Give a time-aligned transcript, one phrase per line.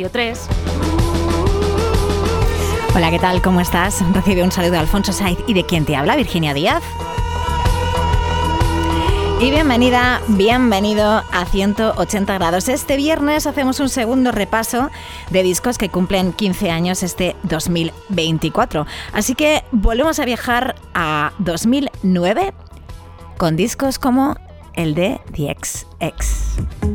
[0.00, 0.46] Radio 3.
[2.94, 3.42] Hola, ¿qué tal?
[3.42, 4.02] ¿Cómo estás?
[4.14, 6.82] Recibe un saludo de Alfonso Saiz y de quien te habla, Virginia Díaz.
[9.40, 12.70] Y bienvenida, bienvenido a 180 grados.
[12.70, 14.88] Este viernes hacemos un segundo repaso
[15.28, 18.86] de discos que cumplen 15 años este 2024.
[19.12, 22.54] Así que volvemos a viajar a 2009
[23.36, 24.36] con discos como
[24.72, 26.89] el de The XX.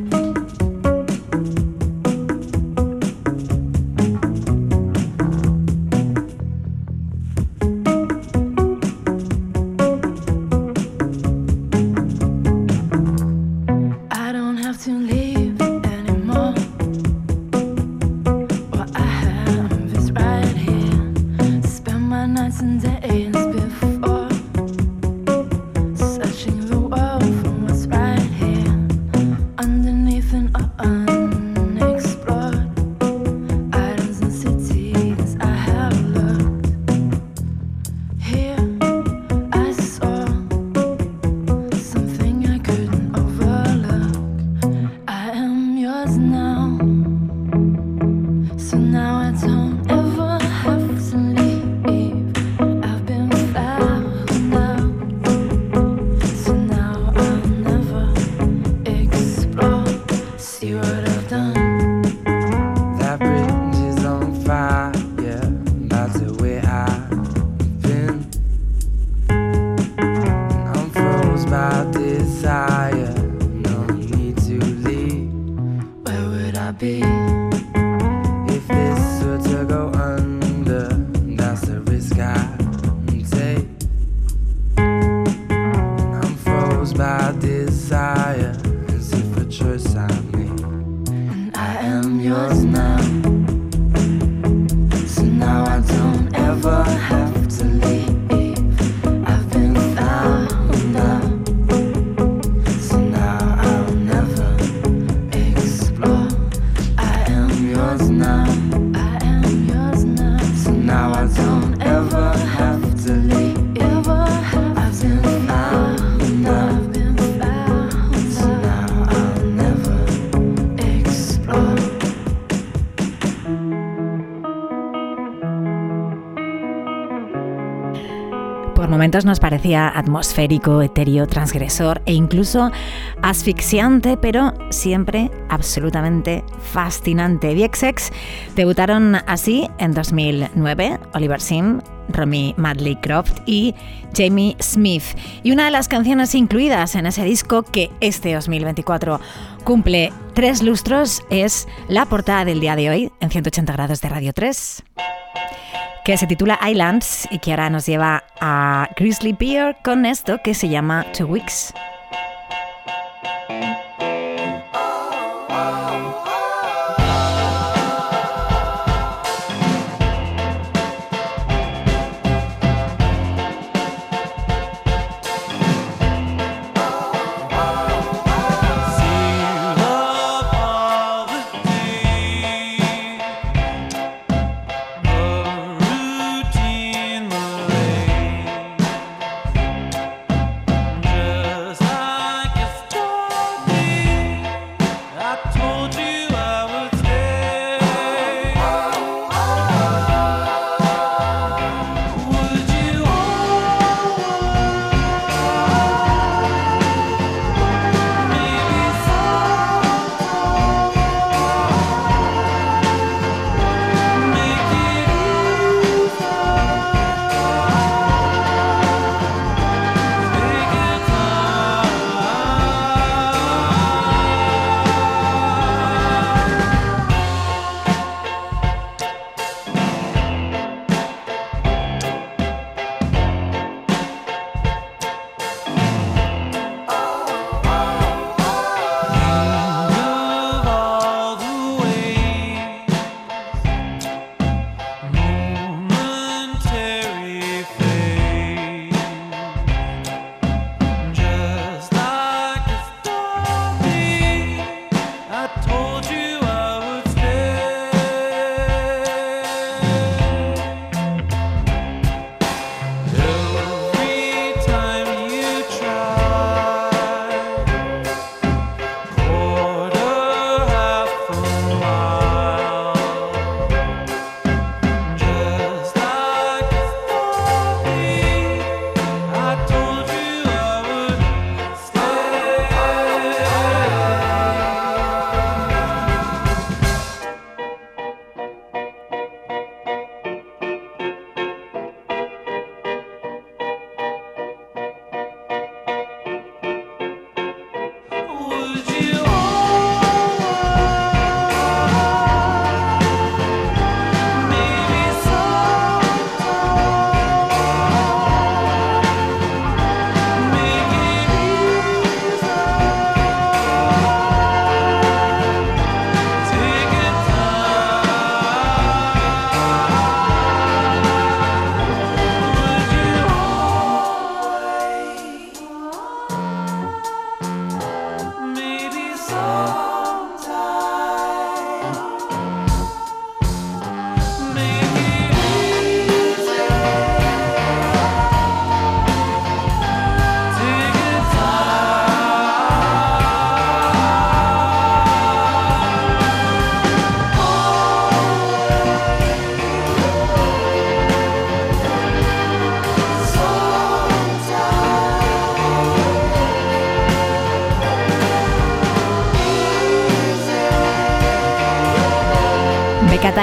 [129.24, 132.72] Nos parecía atmosférico, etéreo, transgresor e incluso
[133.22, 136.44] asfixiante, pero siempre absolutamente
[136.74, 137.56] fascinante.
[137.56, 138.12] The XX
[138.56, 141.80] debutaron así en 2009, Oliver Sim,
[142.10, 143.74] Romy Madley Croft y
[144.14, 145.04] Jamie Smith.
[145.44, 149.22] Y una de las canciones incluidas en ese disco que este 2024
[149.64, 154.34] cumple tres lustros es la portada del día de hoy en 180 grados de Radio
[154.34, 154.84] 3
[156.06, 160.54] que se titula Islands y que ahora nos lleva a Grizzly Bear con esto que
[160.54, 161.74] se llama Two Weeks.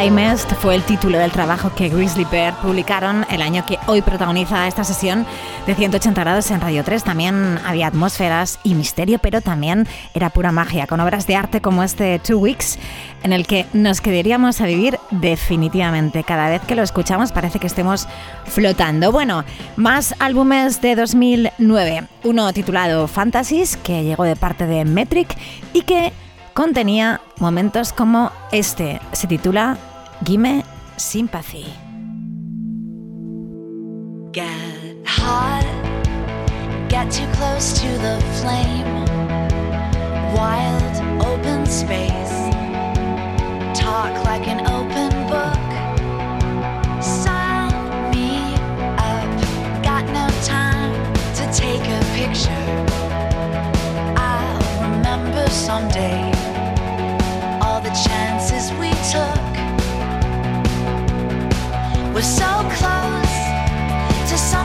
[0.02, 4.66] Timest fue el título del trabajo que Grizzly Bear publicaron el año que hoy protagoniza
[4.66, 5.24] esta sesión
[5.64, 7.04] de 180 grados en Radio 3.
[7.04, 11.84] También había atmósferas y misterio, pero también era pura magia, con obras de arte como
[11.84, 12.80] este Two Weeks,
[13.22, 16.24] en el que nos quedaríamos a vivir definitivamente.
[16.24, 18.08] Cada vez que lo escuchamos parece que estemos
[18.46, 19.12] flotando.
[19.12, 19.44] Bueno,
[19.76, 22.08] más álbumes de 2009.
[22.24, 25.32] Uno titulado Fantasies, que llegó de parte de Metric
[25.72, 26.12] y que
[26.54, 29.00] contenía momentos como este.
[29.12, 29.78] Se titula
[30.24, 30.62] Gimme
[30.98, 31.66] Sympathy.
[34.30, 35.66] Get hot,
[36.88, 39.04] get too close to the flame.
[40.32, 42.54] Wild open space,
[43.76, 45.68] talk like an open book.
[47.02, 47.72] Sign
[48.12, 48.54] me
[48.98, 50.94] up, got no time
[51.34, 52.68] to take a picture.
[54.16, 56.30] I'll remember someday
[57.60, 59.51] all the chances we took.
[62.14, 63.32] We're so close
[64.30, 64.61] to something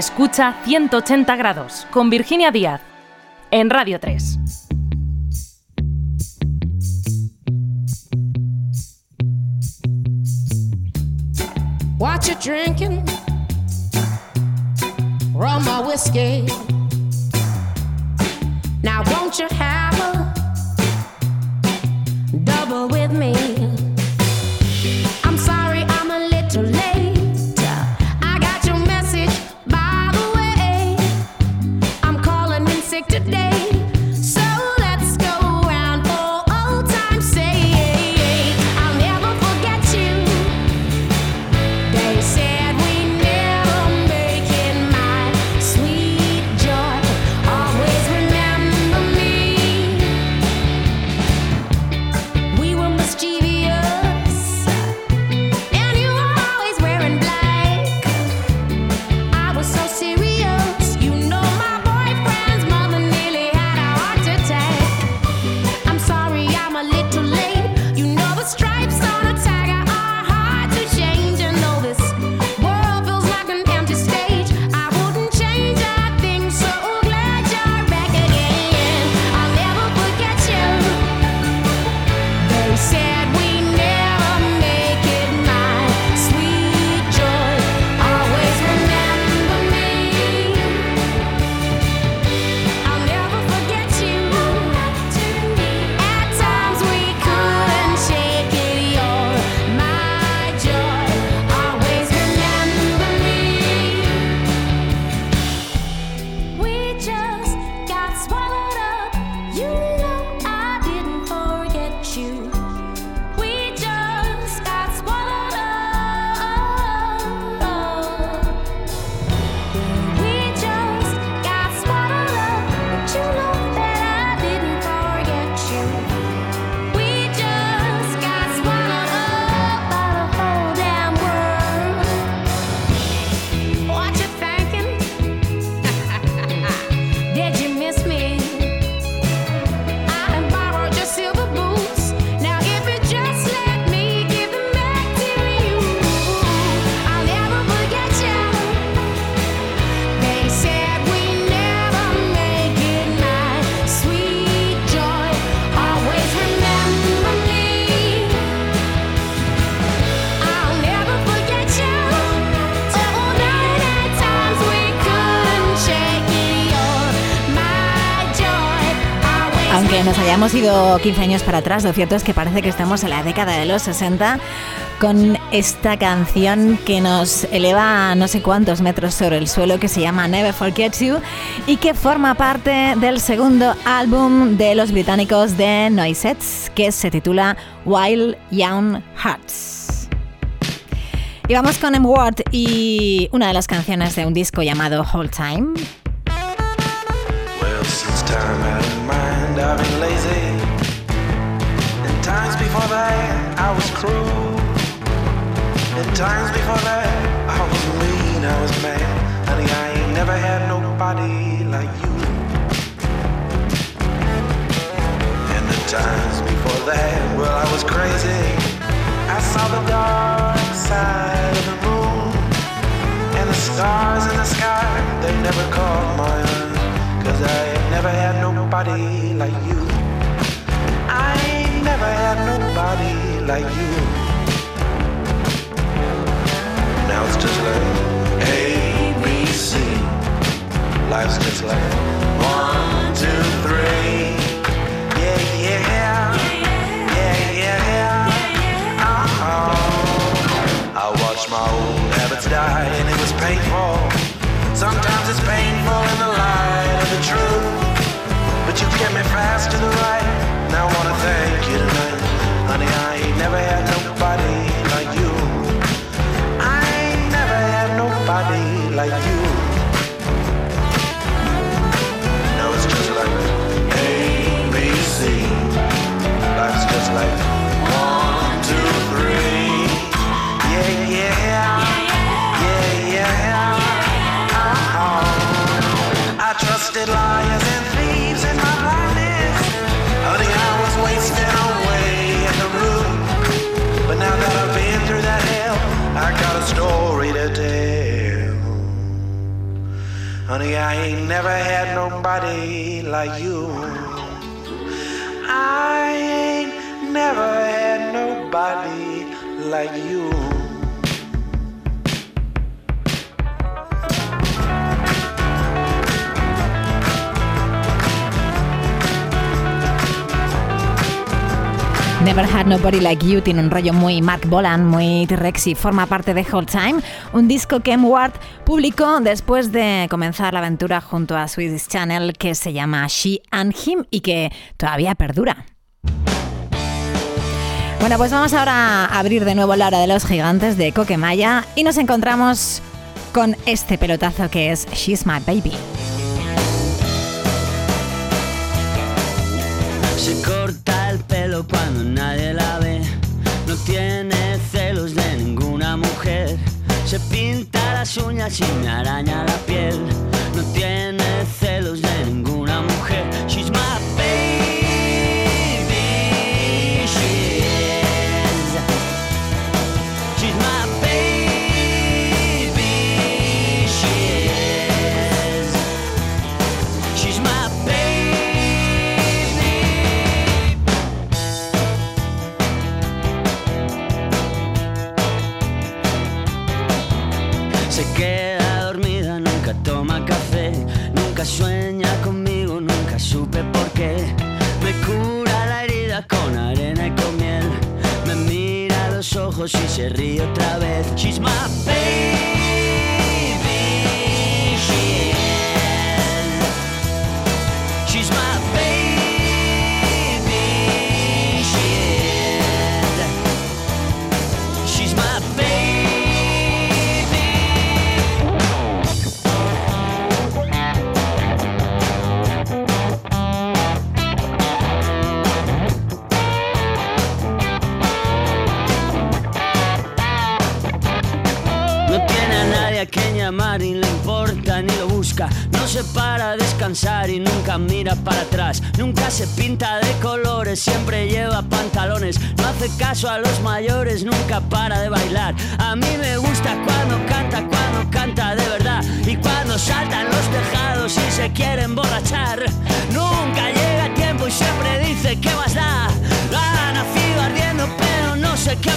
[0.00, 2.80] Escucha 180 grados con Virginia Díaz
[3.50, 4.38] en Radio 3.
[11.98, 13.04] What you drinking?
[15.34, 16.46] Rum or whiskey?
[18.82, 19.89] Now won't you have
[170.60, 173.10] nos hayamos ido 15 años para atrás, lo cierto es que parece que estamos en
[173.10, 174.38] la década de los 60
[175.00, 179.88] con esta canción que nos eleva a no sé cuántos metros sobre el suelo que
[179.88, 181.18] se llama Never Forget You
[181.66, 187.56] y que forma parte del segundo álbum de los británicos de Noisettes que se titula
[187.86, 190.08] Wild Young Hearts.
[191.48, 192.06] Y vamos con M.
[192.06, 195.72] Ward y una de las canciones de un disco llamado Whole Time.
[197.60, 200.19] Well, since time out of mind, I've been lazy.
[202.70, 204.54] Before that, I was cruel.
[205.98, 207.10] And times before that,
[207.50, 209.02] I was mean, I was mad.
[209.50, 212.14] Honey, I ain't never had nobody like you.
[215.50, 218.46] And the times before that, well, I was crazy.
[219.26, 222.30] I saw the dark side of the moon.
[223.34, 224.86] And the stars in the sky,
[225.26, 227.24] they never caught my eye.
[227.26, 229.79] Cause I ain't never had nobody like you.
[232.10, 233.14] I had nobody
[233.46, 233.92] like you.
[237.08, 238.09] Now it's just like
[323.10, 326.68] Like You tiene un rollo muy Mark Bolan, muy T-Rex y forma parte de Whole
[326.68, 327.00] Time,
[327.32, 328.06] un disco que M.
[328.06, 333.42] Ward publicó después de comenzar la aventura junto a Swedish Channel que se llama She
[333.50, 335.66] and Him y que todavía perdura.
[337.98, 341.64] Bueno, pues vamos ahora a abrir de nuevo la hora de los gigantes de Coquemaya
[341.74, 342.80] y nos encontramos
[343.32, 345.72] con este pelotazo que es She's My Baby.
[350.16, 352.39] Se corta el pelo cuando nadie
[357.40, 360.29] pinta las uñas y me araña la piel.
[399.60, 401.06] Ojos y se ríe otra vez.
[401.16, 401.50] She's my
[401.84, 402.59] baby.
[435.90, 438.80] Se para a descansar y nunca mira para atrás.
[438.96, 442.38] Nunca se pinta de colores, siempre lleva pantalones.
[442.58, 445.56] No hace caso a los mayores, nunca para de bailar.
[445.78, 449.02] A mí me gusta cuando canta, cuando canta de verdad.
[449.26, 452.60] Y cuando saltan los tejados y se quiere emborrachar.
[453.12, 456.06] Nunca llega a tiempo y siempre dice que más da.
[456.06, 458.90] Ha nacido ardiendo, pero no sé qué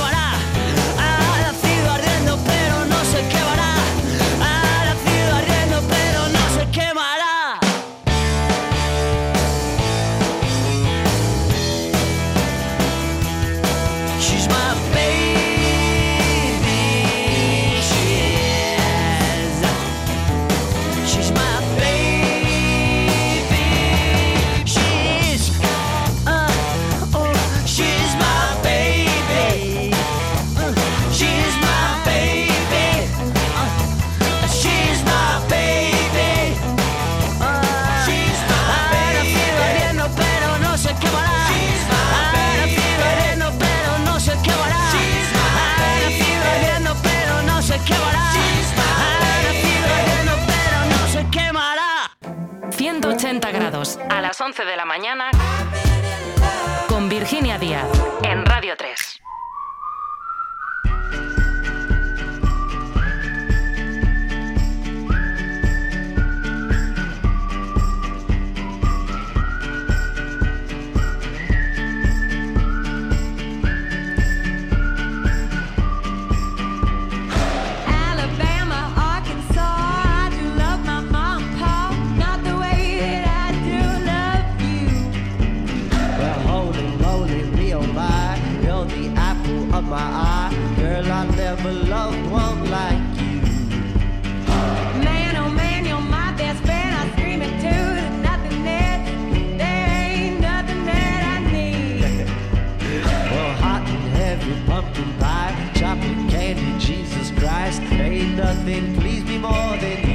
[109.43, 110.12] more than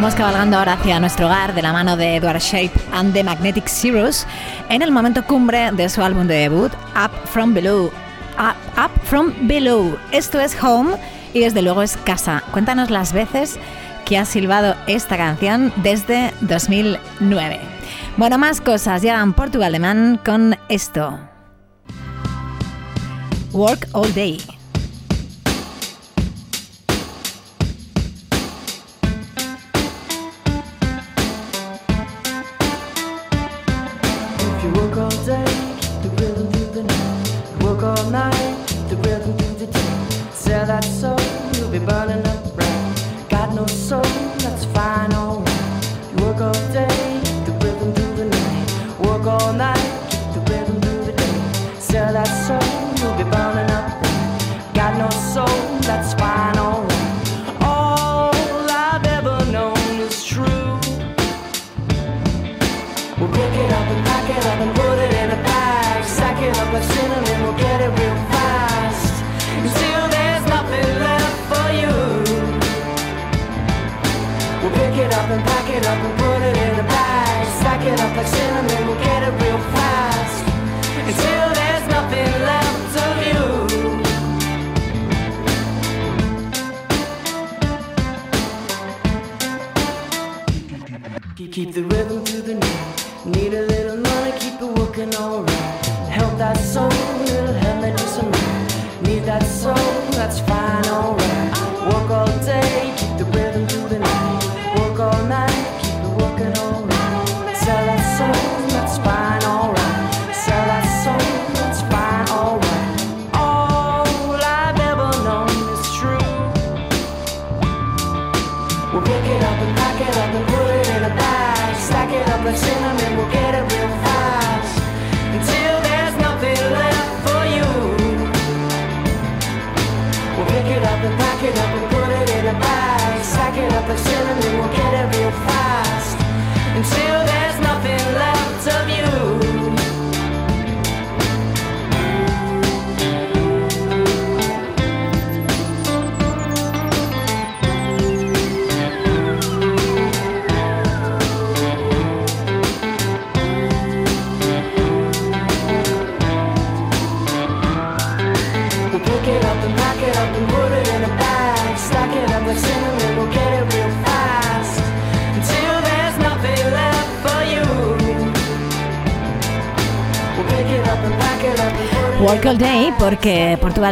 [0.00, 3.68] Vamos cabalgando ahora hacia nuestro hogar de la mano de Edward Shape and the Magnetic
[3.68, 4.26] Zeros
[4.70, 7.88] en el momento cumbre de su álbum de debut, Up From Below.
[8.38, 9.98] Up, From Below.
[10.10, 10.96] Esto es Home
[11.34, 12.42] y desde luego es casa.
[12.50, 13.58] Cuéntanos las veces
[14.06, 17.60] que has silbado esta canción desde 2009.
[18.16, 19.02] Bueno, más cosas.
[19.02, 21.18] Llegan Portugal de Man con esto.
[23.52, 24.59] Work All Day.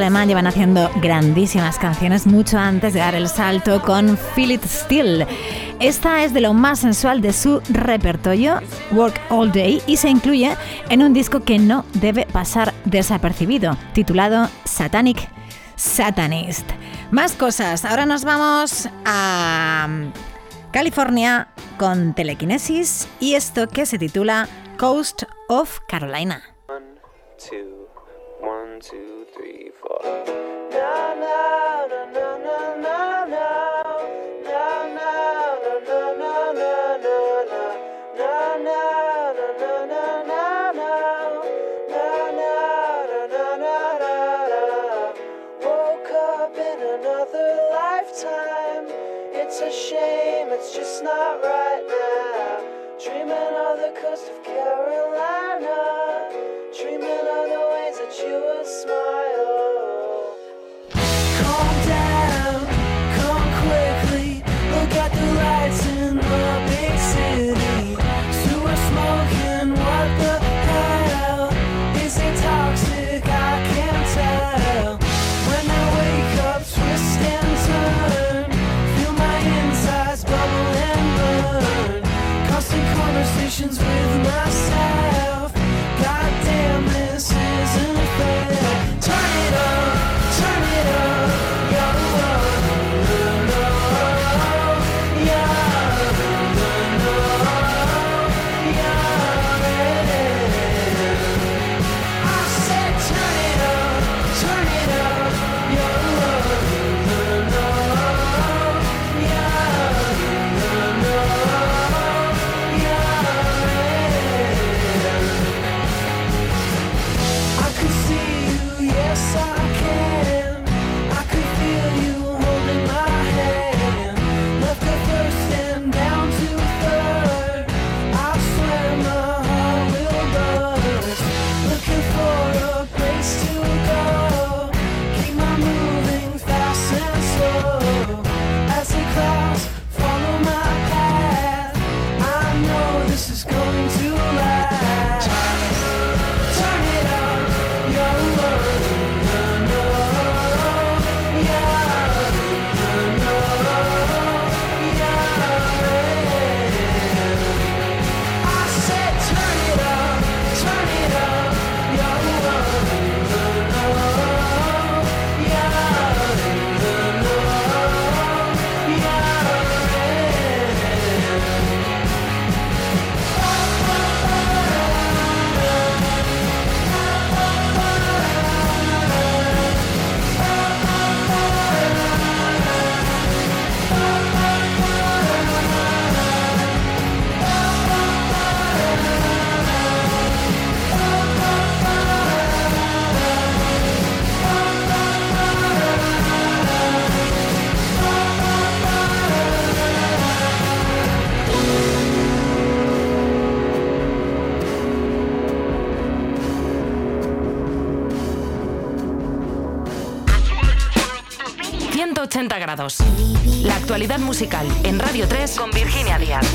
[0.09, 5.27] alemán llevan haciendo grandísimas canciones mucho antes de dar el salto con Feel It Still.
[5.81, 10.57] Esta es de lo más sensual de su repertorio, Work All Day, y se incluye
[10.89, 15.29] en un disco que no debe pasar desapercibido, titulado Satanic
[15.77, 16.71] Satanist.
[17.11, 19.89] Más cosas, ahora nos vamos a
[20.73, 26.43] California con telequinesis y esto que se titula Coast of Carolina.
[49.61, 52.99] It's a shame, it's just not right now.
[53.03, 54.78] Dreaming of the coast of California.
[213.63, 216.47] La actualidad musical en Radio 3 con Virginia Díaz.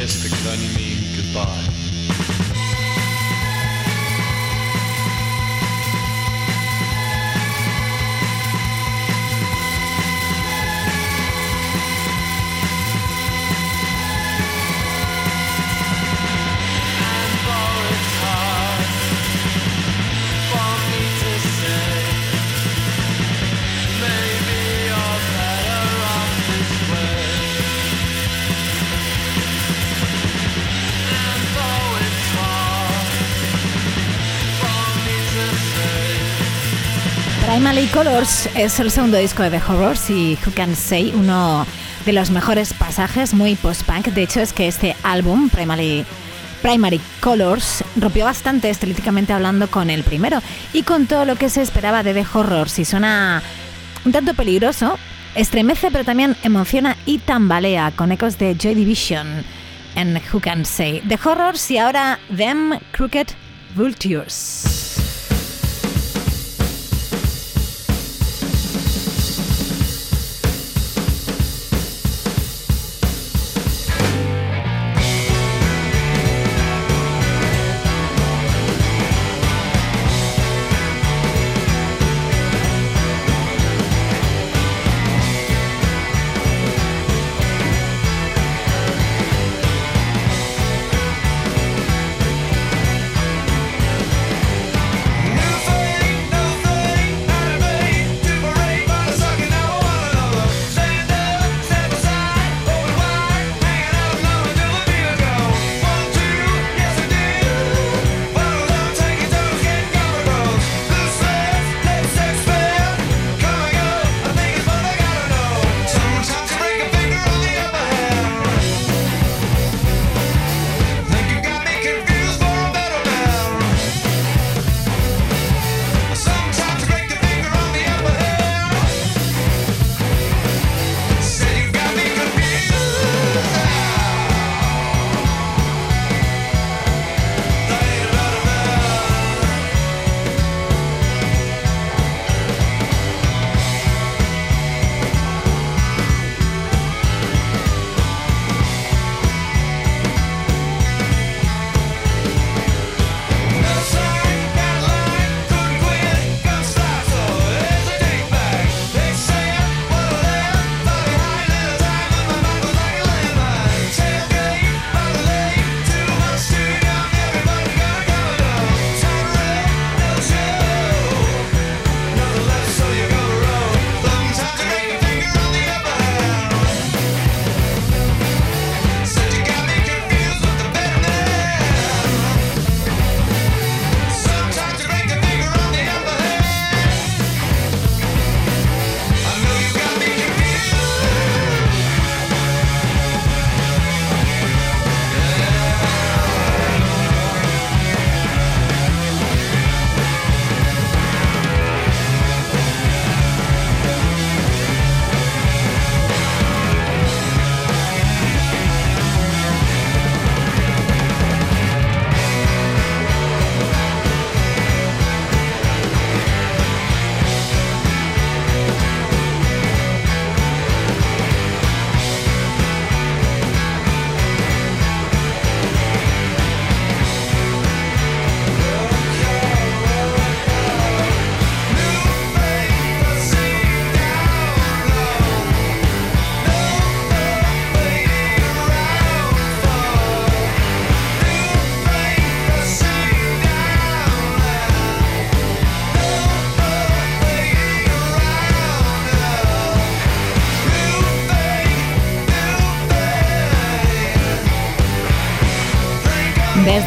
[0.00, 2.49] kiss the cunning mean goodbye.
[37.92, 41.66] Colors es el segundo disco de The Horrors y Who Can Say, uno
[42.06, 44.06] de los mejores pasajes muy post-punk.
[44.08, 46.04] De hecho, es que este álbum, Primary,
[46.62, 50.40] Primary Colors, rompió bastante estilísticamente hablando con el primero
[50.72, 52.78] y con todo lo que se esperaba de The Horrors.
[52.78, 53.42] Y suena
[54.04, 54.96] un tanto peligroso,
[55.34, 59.44] estremece, pero también emociona y tambalea con ecos de Joy Division
[59.96, 61.02] en Who Can Say.
[61.08, 63.26] The Horrors y ahora Them Crooked
[63.74, 64.79] Vultures.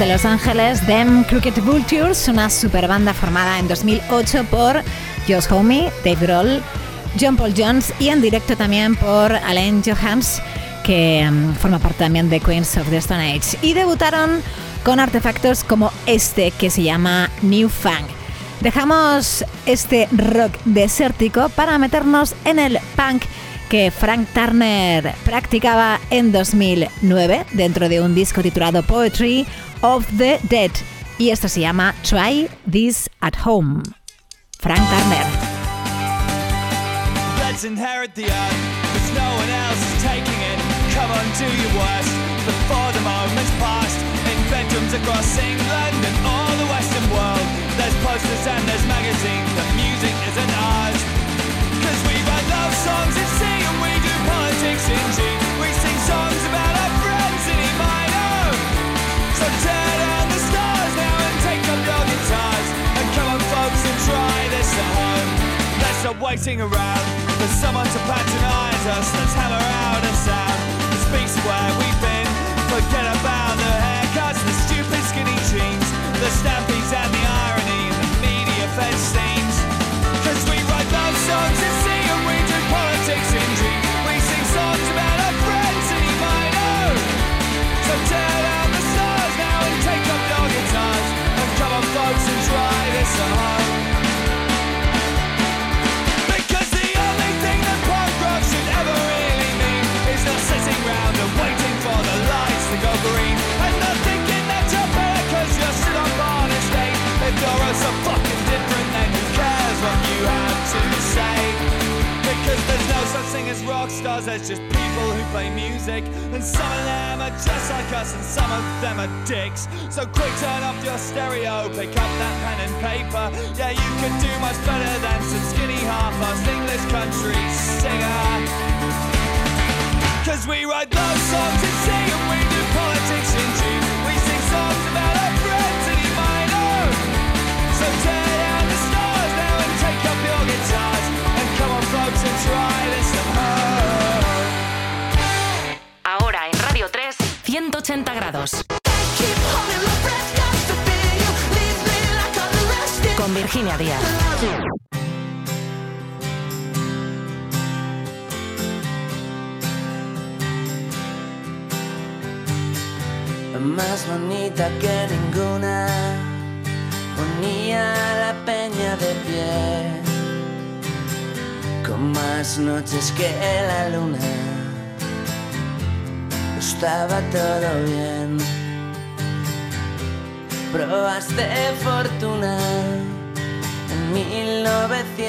[0.03, 4.83] Desde Los Ángeles, Them Crooked Vultures, una super banda formada en 2008 por
[5.29, 6.61] Josh Homme, Dave Grohl,
[7.17, 10.41] John Paul Jones y en directo también por Alain Johans,
[10.83, 13.57] que mm, forma parte también de Queens of the Stone Age.
[13.61, 14.41] Y debutaron
[14.83, 18.05] con artefactos como este que se llama New Fang.
[18.59, 23.23] Dejamos este rock desértico para meternos en el punk
[23.73, 29.47] que Frank Turner practicaba en 2009 dentro de un disco titulado Poetry
[29.81, 30.69] of the Dead.
[31.17, 33.81] Y esto se llama Try This at Home.
[34.59, 35.25] Frank Turner.
[37.41, 38.59] Let's inherit the earth,
[38.93, 40.59] cause no one else is taking it.
[40.93, 42.13] Come on, do your worst
[42.45, 43.97] before the moment's past.
[44.29, 47.47] In bedrooms across England and all the Western world,
[47.81, 51.01] there's posters and there's magazines, but music isn't ours.
[51.81, 53.33] Cause we write love songs
[66.33, 67.05] waiting around
[67.37, 69.13] for someone to patronize us.
[69.13, 70.59] Let's hammer out a sound.
[70.89, 72.12] That speaks where we've been.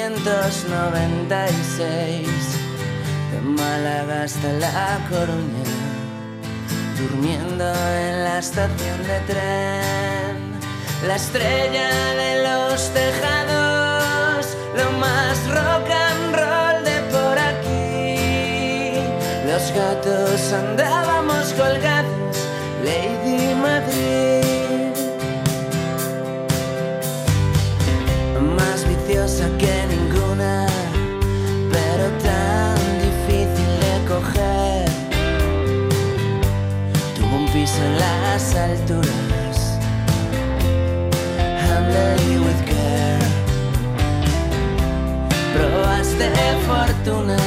[0.09, 2.27] 1996,
[3.31, 5.63] de Málaga hasta La Coruña
[6.99, 10.53] durmiendo en la estación de tren,
[11.07, 11.89] la estrella
[12.21, 18.99] de los tejados, lo más rock and roll de por aquí.
[19.47, 22.37] Los gatos andábamos colgados,
[22.83, 24.43] Lady Madrid.
[28.55, 28.85] Más
[46.67, 47.37] fortuna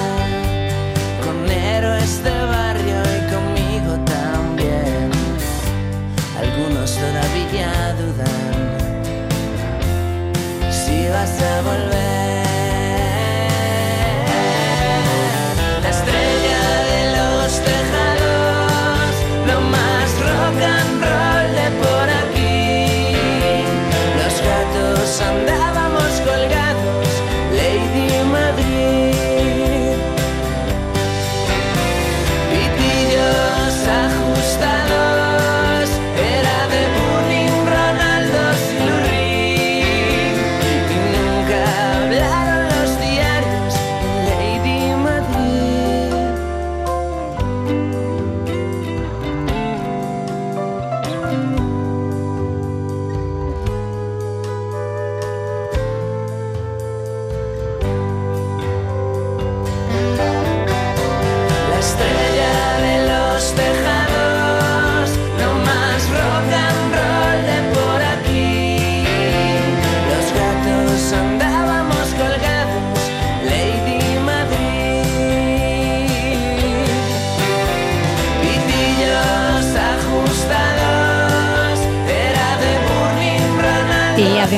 [1.24, 5.10] con héroes de barrio y conmigo también.
[6.38, 8.58] Algunos todavía dudan
[10.70, 11.97] si vas a volver.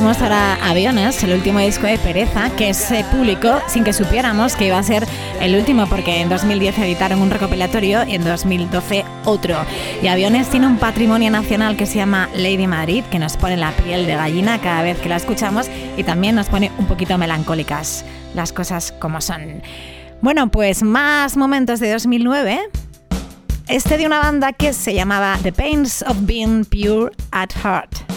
[0.01, 4.69] Compartimos ahora Aviones, el último disco de Pereza, que se publicó sin que supiéramos que
[4.69, 5.07] iba a ser
[5.43, 9.57] el último, porque en 2010 editaron un recopilatorio y en 2012 otro.
[10.03, 13.73] Y Aviones tiene un patrimonio nacional que se llama Lady Madrid, que nos pone la
[13.73, 18.07] piel de gallina cada vez que la escuchamos y también nos pone un poquito melancólicas
[18.35, 19.61] las cosas como son.
[20.23, 22.59] Bueno, pues más momentos de 2009.
[23.69, 28.10] Este de una banda que se llamaba The Pains of Being Pure at Heart.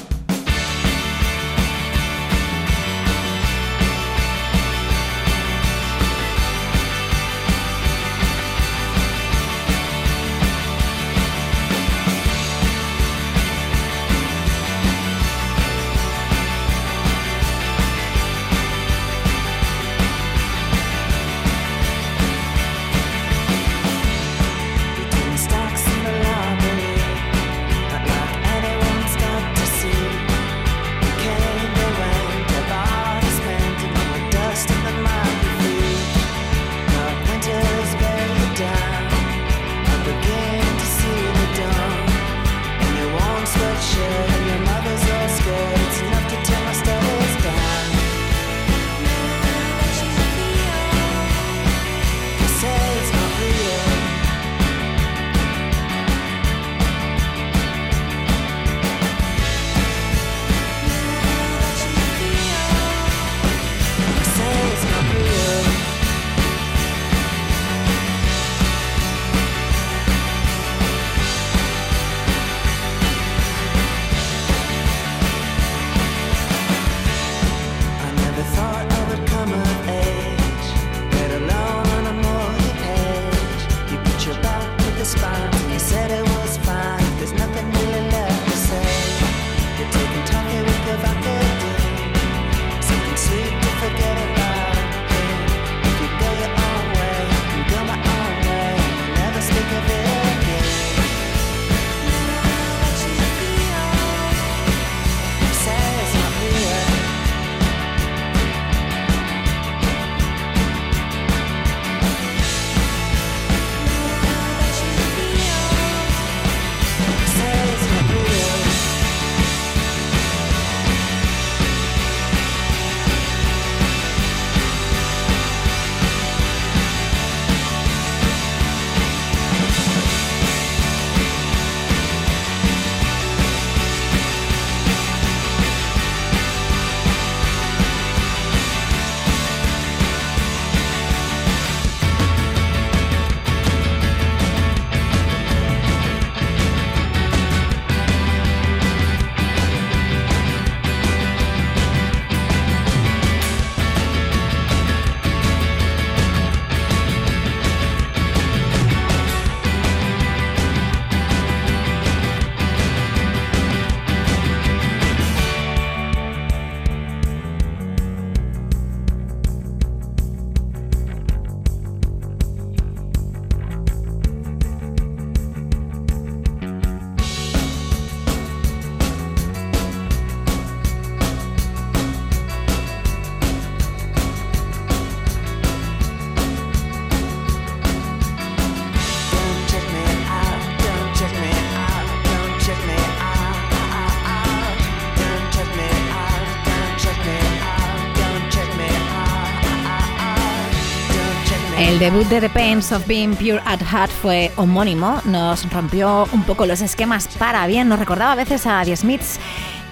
[202.03, 206.65] Debut de The Pains of Being Pure at Heart fue homónimo, nos rompió un poco
[206.65, 209.39] los esquemas para bien, nos recordaba a veces a The Smiths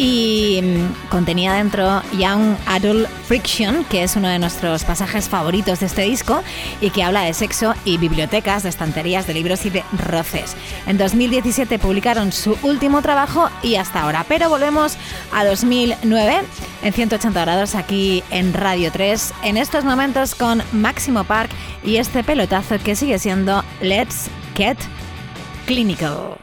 [0.02, 5.86] y mm, contenía dentro Young Adult Friction, que es uno de nuestros pasajes favoritos de
[5.86, 6.42] este disco
[6.82, 10.56] y que habla de sexo y bibliotecas, de estanterías, de libros y de roces.
[10.88, 14.98] En 2017 publicaron su último trabajo y hasta ahora, pero volvemos
[15.32, 16.42] a 2009
[16.82, 21.52] en 180 grados aquí en Radio 3, en estos momentos con Máximo Park
[21.84, 24.80] y este pelotazo que sigue siendo Let's Get
[25.68, 26.41] Clinical.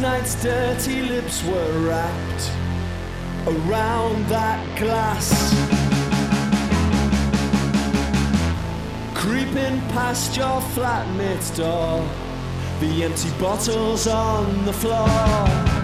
[0.00, 2.50] Night's dirty lips were wrapped
[3.46, 5.30] around that glass.
[9.14, 12.06] Creeping past your flatmate's door,
[12.80, 15.75] the empty bottles on the floor.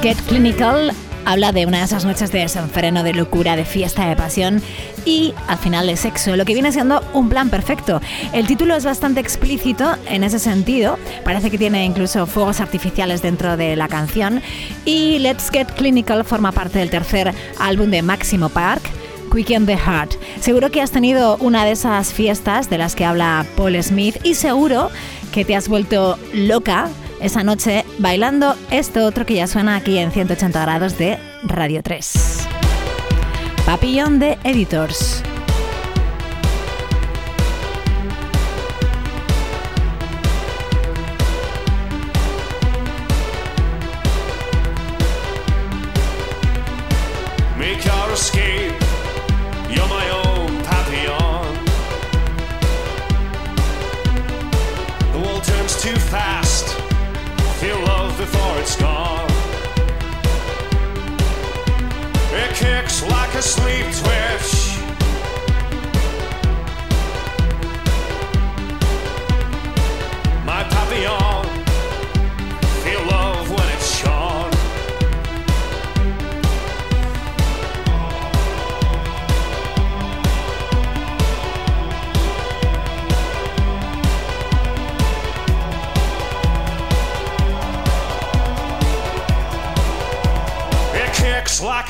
[0.00, 0.92] Get Clinical
[1.24, 4.62] habla de una de esas noches de desenfreno, de locura, de fiesta, de pasión
[5.04, 8.00] y al final de sexo, lo que viene siendo un plan perfecto.
[8.32, 13.56] El título es bastante explícito en ese sentido, parece que tiene incluso fuegos artificiales dentro
[13.56, 14.40] de la canción
[14.84, 18.82] y Let's Get Clinical forma parte del tercer álbum de Máximo Park.
[19.34, 20.14] Quicken the Heart.
[20.40, 24.32] Seguro que has tenido una de esas fiestas de las que habla Paul Smith y
[24.32, 24.90] seguro
[25.32, 26.88] que te has vuelto loca
[27.20, 32.48] esa noche bailando esto otro que ya suena aquí en 180 grados de Radio 3.
[33.66, 35.22] Papillon de Editors.
[62.58, 64.57] Kicks like a sleep twitch.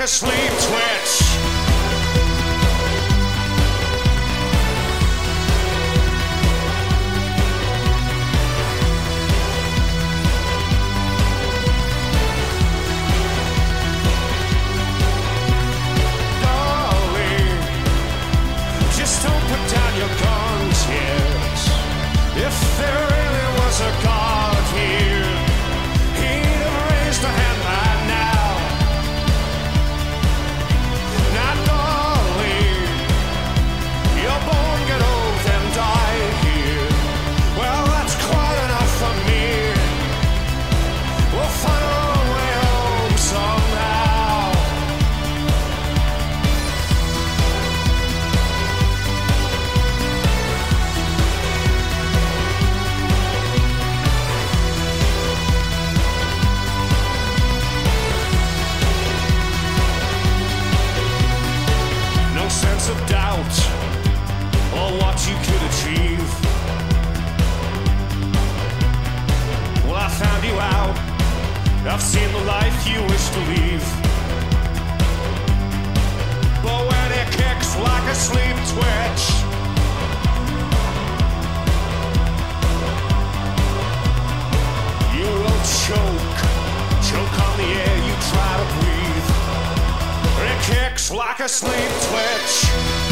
[0.08, 1.27] Sleep twitch.
[91.38, 93.07] Like a sleep twitch.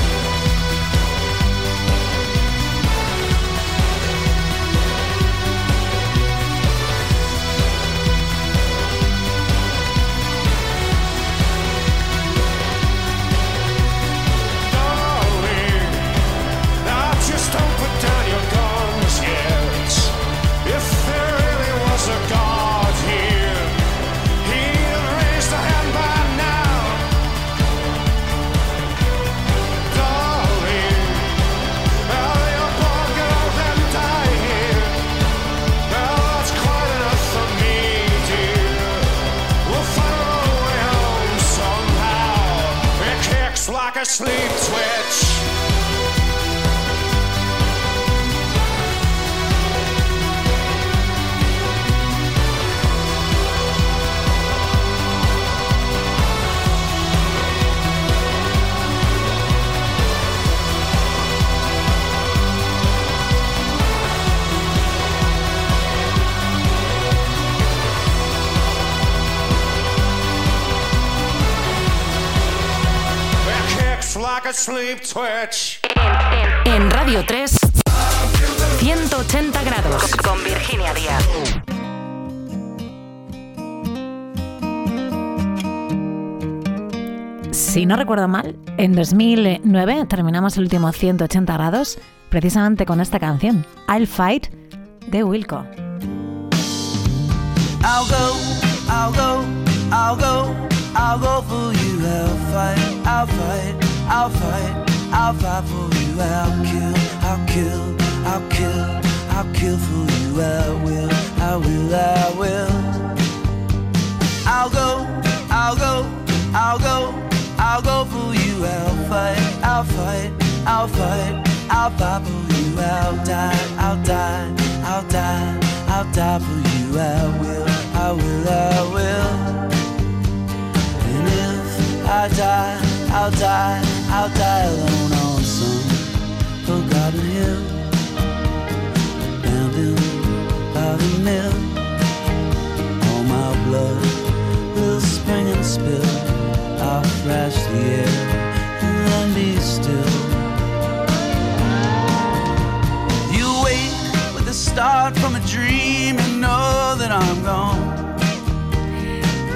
[88.07, 91.99] Recuerdo mal, en 2009 terminamos el último 180 grados
[92.29, 94.47] precisamente con esta canción, I'll Fight,
[95.09, 95.67] de Wilco.
[97.83, 98.37] I'll go,
[98.89, 99.45] I'll go,
[99.91, 100.55] I'll go,
[100.95, 101.99] I'll go for you.
[102.07, 103.75] I'll fight, I'll fight,
[104.09, 104.75] I'll fight,
[105.13, 106.21] I'll fight for you.
[106.21, 106.95] I'll kill,
[107.27, 109.01] I'll kill, I'll kill,
[109.31, 110.43] I'll kill for you.
[110.43, 111.11] I will,
[111.43, 112.71] I will, I will.
[114.47, 115.05] I'll go,
[115.51, 116.07] I'll go,
[116.55, 117.06] I'll go,
[117.59, 118.65] I'll go for you.
[118.65, 120.31] I'll fight, I'll fight,
[120.67, 122.79] I'll fight, I'll fight for you.
[122.79, 124.55] I'll die, I'll die,
[124.85, 126.99] I'll die, I'll die for you.
[126.99, 129.67] I will, I will, I will.
[131.13, 132.81] And if I die,
[133.13, 135.83] I'll die, I'll die alone on some
[136.67, 137.63] forgotten hill,
[139.39, 140.01] abandoned
[140.75, 141.55] by the mill.
[143.09, 146.26] All my blood will spring and spill.
[146.87, 148.09] I'll thrash the air
[148.81, 150.13] and then be still.
[153.37, 157.97] You wake with a start from a dream and know that I'm gone.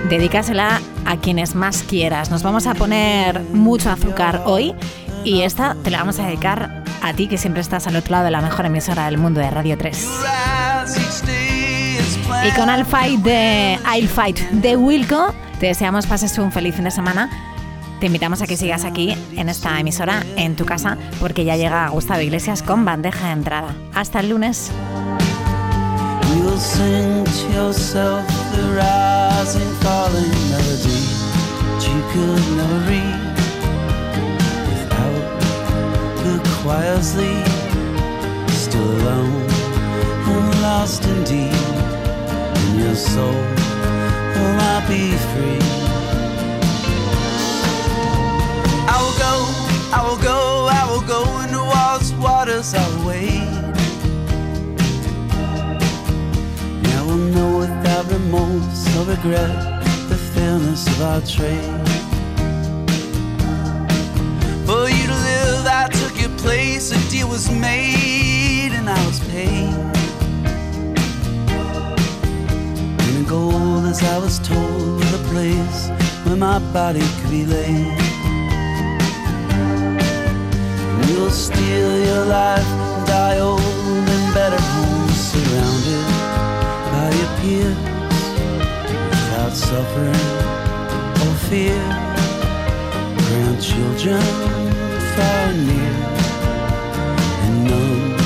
[0.09, 2.31] Dedícasela a quienes más quieras.
[2.31, 4.75] Nos vamos a poner mucho azúcar hoy
[5.25, 8.25] y esta te la vamos a dedicar a ti que siempre estás al otro lado
[8.25, 9.97] de la mejor emisora del mundo de Radio 3.
[9.97, 12.49] Rise each day is planned.
[12.49, 16.85] Y con I'll Fight de I'll Fight de Wilco, te deseamos pases un feliz fin
[16.85, 17.29] de semana.
[18.01, 21.87] Te invitamos a que sigas aquí en esta emisora, en tu casa, porque ya llega
[21.91, 23.75] Gustavo Iglesias con bandeja de entrada.
[23.95, 24.73] Hasta el lunes.
[44.41, 45.59] Will not be free.
[48.93, 49.35] I will go,
[49.97, 53.51] I will go, I will go into walls, waters, I will wait.
[56.89, 61.89] Now we'll know without remorse or regret the fairness of our trade.
[64.67, 69.21] For you to live, I took your place, a deal was made, and I was
[69.29, 70.00] paid.
[73.31, 75.89] Gold, as I was told, the place
[76.25, 77.97] where my body could be laid.
[81.07, 83.61] You'll steal your life and die old
[84.17, 86.07] in better homes, surrounded
[86.91, 87.79] by your peers,
[89.11, 90.27] without suffering
[91.23, 91.83] or fear.
[93.29, 94.27] Grandchildren
[95.15, 95.97] far and near,
[97.45, 98.17] and none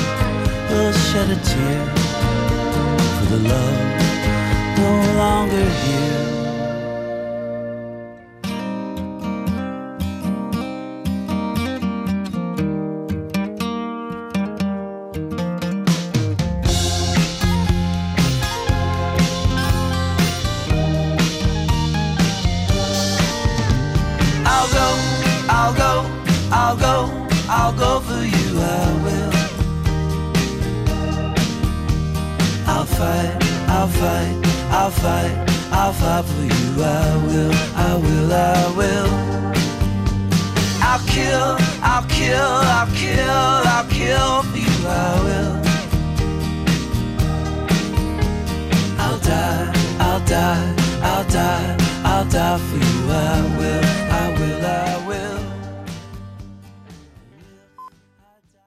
[0.71, 1.85] will shed a tear
[3.15, 3.94] for the love
[4.85, 6.24] no longer here.